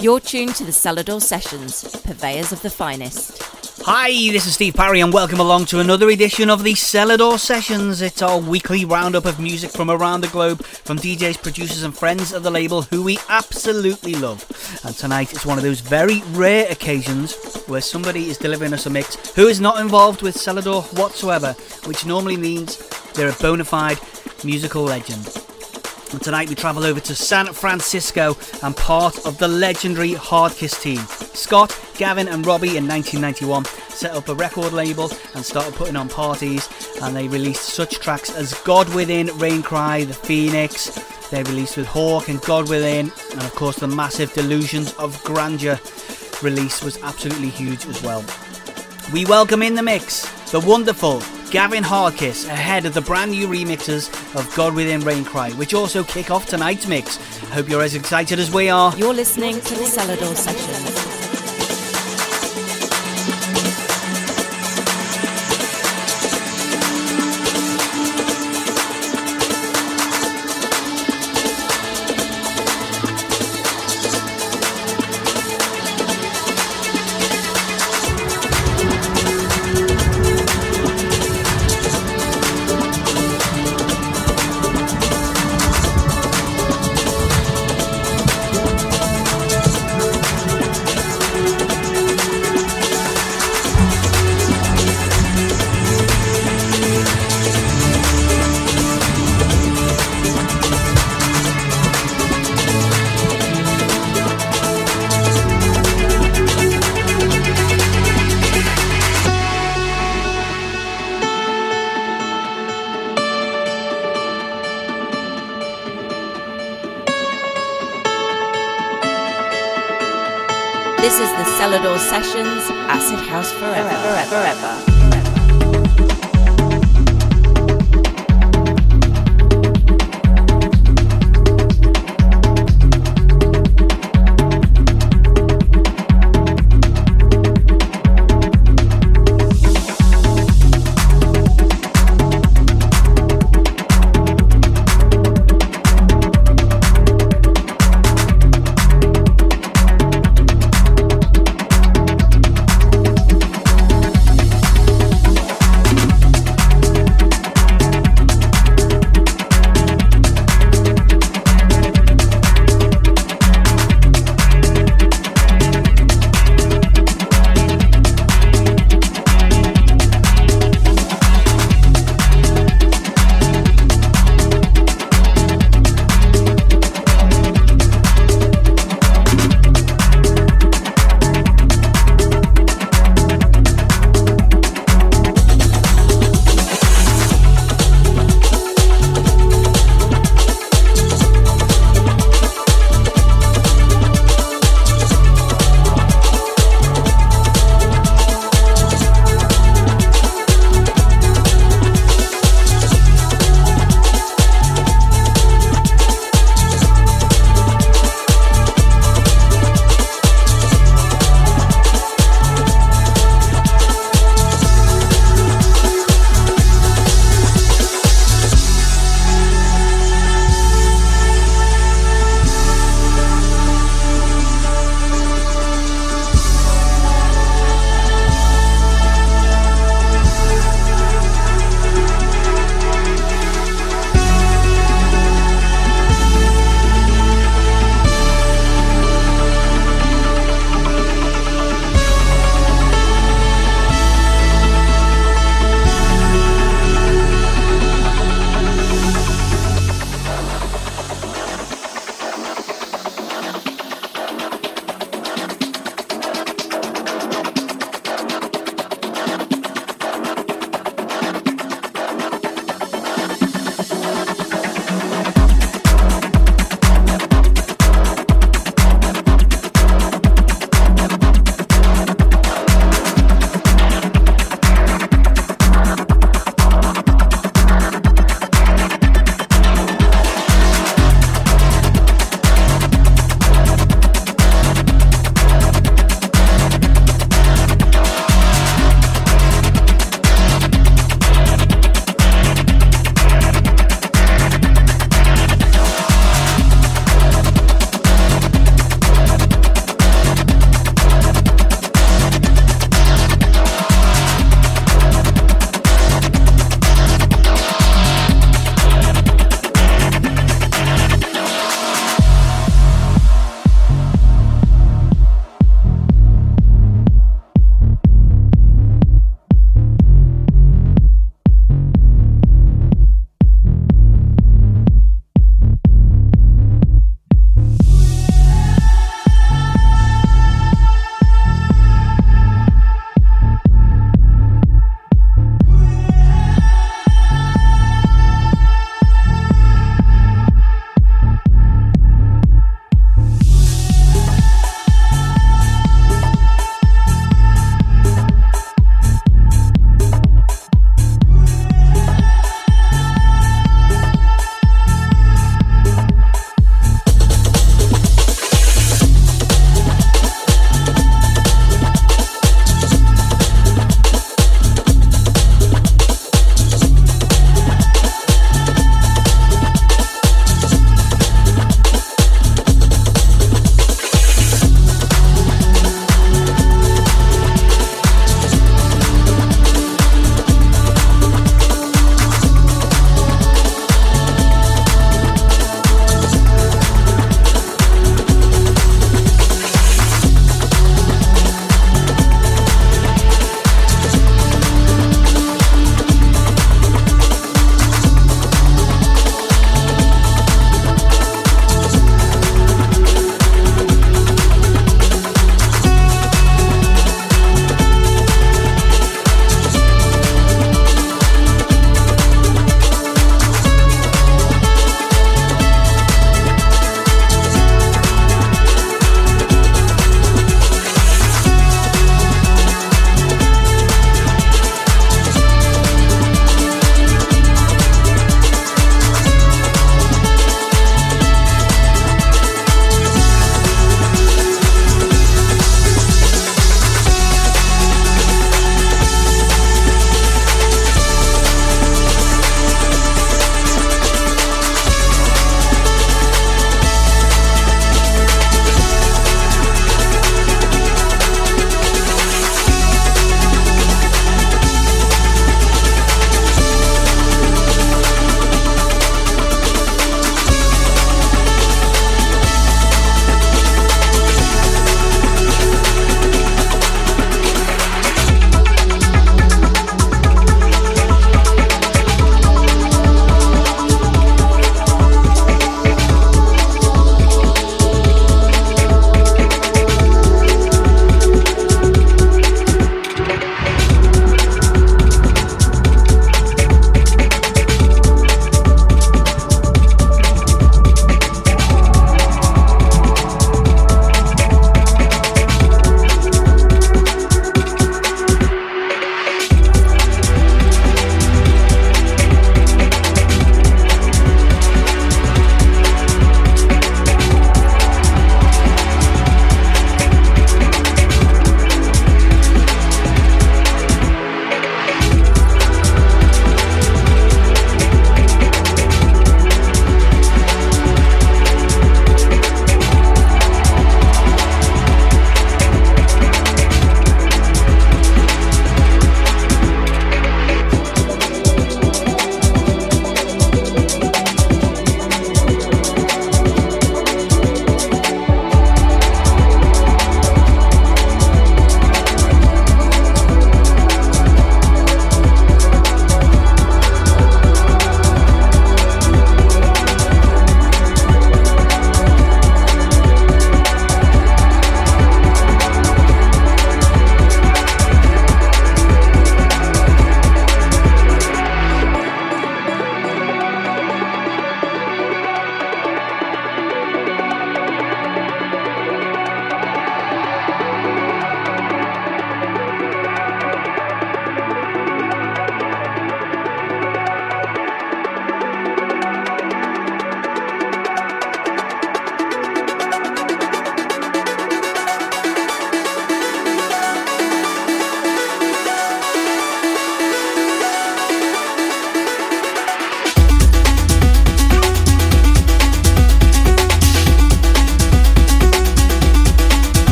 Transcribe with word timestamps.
You're 0.00 0.20
tuned 0.20 0.54
to 0.54 0.64
the 0.64 0.70
Selador 0.70 1.20
Sessions, 1.20 1.82
purveyors 2.04 2.52
of 2.52 2.62
the 2.62 2.70
finest. 2.70 3.42
Hi, 3.82 4.10
this 4.30 4.46
is 4.46 4.54
Steve 4.54 4.74
Parry, 4.74 5.00
and 5.00 5.12
welcome 5.12 5.40
along 5.40 5.64
to 5.66 5.80
another 5.80 6.08
edition 6.08 6.50
of 6.50 6.62
the 6.62 6.74
Selador 6.74 7.36
Sessions. 7.36 8.00
It's 8.00 8.22
our 8.22 8.38
weekly 8.38 8.84
roundup 8.84 9.24
of 9.24 9.40
music 9.40 9.72
from 9.72 9.90
around 9.90 10.20
the 10.20 10.28
globe, 10.28 10.62
from 10.62 10.98
DJs, 10.98 11.42
producers, 11.42 11.82
and 11.82 11.92
friends 11.92 12.32
of 12.32 12.44
the 12.44 12.50
label 12.52 12.82
who 12.82 13.02
we 13.02 13.18
absolutely 13.28 14.14
love. 14.14 14.46
And 14.84 14.94
tonight 14.94 15.32
is 15.32 15.44
one 15.44 15.58
of 15.58 15.64
those 15.64 15.80
very 15.80 16.22
rare 16.26 16.70
occasions 16.70 17.34
where 17.66 17.80
somebody 17.80 18.30
is 18.30 18.38
delivering 18.38 18.74
us 18.74 18.86
a 18.86 18.90
mix 18.90 19.34
who 19.34 19.48
is 19.48 19.60
not 19.60 19.80
involved 19.80 20.22
with 20.22 20.36
Selador 20.36 20.84
whatsoever, 20.96 21.54
which 21.86 22.06
normally 22.06 22.36
means 22.36 22.78
they're 23.14 23.30
a 23.30 23.42
bona 23.42 23.64
fide 23.64 23.98
musical 24.44 24.84
legend. 24.84 25.47
And 26.10 26.22
tonight 26.22 26.48
we 26.48 26.54
travel 26.54 26.84
over 26.84 27.00
to 27.00 27.14
San 27.14 27.52
Francisco 27.52 28.36
and 28.62 28.74
part 28.74 29.26
of 29.26 29.36
the 29.36 29.46
legendary 29.46 30.12
Hardkiss 30.12 30.80
team. 30.80 31.00
Scott, 31.34 31.78
Gavin, 31.98 32.28
and 32.28 32.46
Robbie 32.46 32.78
in 32.78 32.88
1991 32.88 33.66
set 33.90 34.12
up 34.14 34.28
a 34.28 34.34
record 34.34 34.72
label 34.72 35.10
and 35.34 35.44
started 35.44 35.74
putting 35.74 35.96
on 35.96 36.08
parties. 36.08 36.66
And 37.02 37.14
they 37.14 37.28
released 37.28 37.64
such 37.64 38.00
tracks 38.00 38.34
as 38.34 38.54
God 38.62 38.92
Within, 38.94 39.26
Raincry, 39.28 40.06
The 40.06 40.14
Phoenix. 40.14 40.86
They 41.28 41.42
released 41.42 41.76
with 41.76 41.86
Hawk 41.86 42.28
and 42.28 42.40
God 42.40 42.70
Within, 42.70 43.12
and 43.32 43.42
of 43.42 43.54
course 43.54 43.76
the 43.76 43.86
massive 43.86 44.32
Delusions 44.32 44.94
of 44.94 45.22
Grandeur 45.24 45.78
release 46.42 46.82
was 46.82 47.02
absolutely 47.02 47.50
huge 47.50 47.84
as 47.86 48.02
well. 48.02 48.24
We 49.12 49.26
welcome 49.26 49.62
in 49.62 49.74
the 49.74 49.82
mix 49.82 50.26
the 50.50 50.60
wonderful 50.60 51.20
Gavin 51.50 51.82
Hardkiss 51.82 52.46
ahead 52.46 52.84
of 52.84 52.92
the 52.92 53.00
brand 53.00 53.30
new 53.30 53.48
remixes 53.48 54.08
of 54.38 54.54
God 54.54 54.74
Within 54.74 55.00
Raincry, 55.00 55.56
which 55.56 55.72
also 55.72 56.04
kick 56.04 56.30
off 56.30 56.46
tonight's 56.46 56.86
mix. 56.86 57.16
Hope 57.48 57.68
you're 57.68 57.82
as 57.82 57.94
excited 57.94 58.38
as 58.38 58.52
we 58.52 58.68
are. 58.68 58.94
You're 58.96 59.14
listening 59.14 59.54
to 59.54 59.74
the 59.74 59.84
Selador 59.84 60.34
Sessions. 60.34 61.17
This 121.00 121.20
is 121.20 121.30
the 121.30 121.44
Selador 121.56 121.96
Sessions 121.96 122.64
Acid 122.90 123.20
House 123.28 123.52
Forever. 123.52 123.88
forever, 123.88 124.26
forever. 124.26 124.82
You're 124.90 124.97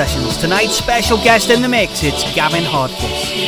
Sessions. 0.00 0.38
Tonight's 0.38 0.76
special 0.76 1.18
guest 1.18 1.50
in 1.50 1.60
the 1.60 1.68
mix, 1.68 2.02
it's 2.02 2.24
Gavin 2.34 2.64
Hardkiss. 2.64 3.39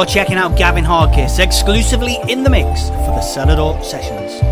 You're 0.00 0.06
checking 0.06 0.38
out 0.38 0.56
Gavin 0.56 0.82
Hardkiss 0.82 1.38
exclusively 1.40 2.16
in 2.26 2.42
the 2.42 2.48
mix 2.48 2.88
for 2.88 3.12
the 3.12 3.20
Selador 3.20 3.84
Sessions. 3.84 4.49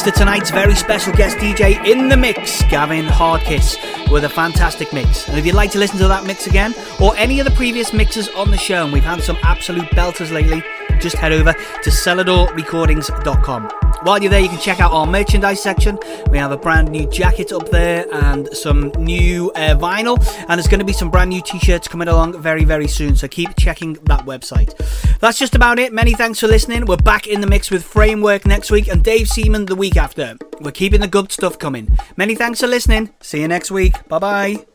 Thanks 0.00 0.16
to 0.16 0.24
tonight's 0.24 0.50
very 0.50 0.74
special 0.74 1.12
guest 1.12 1.36
DJ 1.36 1.84
in 1.84 2.08
the 2.08 2.16
mix, 2.16 2.62
Gavin 2.70 3.04
Hardkiss, 3.04 4.10
with 4.10 4.24
a 4.24 4.30
fantastic 4.30 4.94
mix. 4.94 5.28
And 5.28 5.38
if 5.38 5.44
you'd 5.44 5.54
like 5.54 5.70
to 5.72 5.78
listen 5.78 5.98
to 5.98 6.08
that 6.08 6.24
mix 6.24 6.46
again, 6.46 6.74
or 6.98 7.14
any 7.18 7.38
of 7.38 7.44
the 7.44 7.50
previous 7.50 7.92
mixes 7.92 8.26
on 8.30 8.50
the 8.50 8.56
show, 8.56 8.84
and 8.84 8.94
we've 8.94 9.04
had 9.04 9.22
some 9.22 9.36
absolute 9.42 9.88
belters 9.90 10.32
lately, 10.32 10.62
just 11.00 11.16
head 11.16 11.32
over 11.32 11.52
to 11.52 11.90
seladorrecordings.com. 11.90 13.70
While 14.02 14.22
you're 14.22 14.30
there, 14.30 14.40
you 14.40 14.48
can 14.48 14.58
check 14.58 14.80
out 14.80 14.90
our 14.92 15.06
merchandise 15.06 15.62
section. 15.62 15.98
We 16.30 16.38
have 16.38 16.52
a 16.52 16.56
brand 16.56 16.90
new 16.90 17.06
jacket 17.10 17.52
up 17.52 17.68
there 17.68 18.06
and 18.10 18.48
some 18.56 18.92
new 18.96 19.50
uh, 19.50 19.74
vinyl, 19.76 20.16
and 20.48 20.58
there's 20.58 20.68
going 20.68 20.78
to 20.78 20.86
be 20.86 20.94
some 20.94 21.10
brand 21.10 21.28
new 21.28 21.42
t 21.42 21.58
shirts 21.58 21.88
coming 21.88 22.08
along 22.08 22.40
very, 22.40 22.64
very 22.64 22.88
soon. 22.88 23.16
So 23.16 23.28
keep 23.28 23.54
checking 23.56 23.94
that 24.04 24.24
website. 24.24 24.72
That's 25.20 25.38
just 25.38 25.54
about 25.54 25.78
it. 25.78 25.92
Many 25.92 26.14
thanks 26.14 26.40
for 26.40 26.48
listening. 26.48 26.86
We're 26.86 26.96
back 26.96 27.26
in 27.26 27.40
the 27.40 27.46
mix 27.46 27.70
with 27.70 27.84
Framework 27.84 28.46
next 28.46 28.70
week 28.70 28.88
and 28.88 29.02
Dave 29.04 29.28
Seaman 29.28 29.66
the 29.66 29.76
week 29.76 29.96
after. 29.96 30.36
We're 30.60 30.72
keeping 30.72 31.00
the 31.00 31.08
good 31.08 31.30
stuff 31.30 31.58
coming. 31.58 31.96
Many 32.16 32.34
thanks 32.34 32.60
for 32.60 32.66
listening. 32.66 33.10
See 33.20 33.40
you 33.42 33.48
next 33.48 33.70
week. 33.70 34.08
Bye 34.08 34.18
bye. 34.18 34.69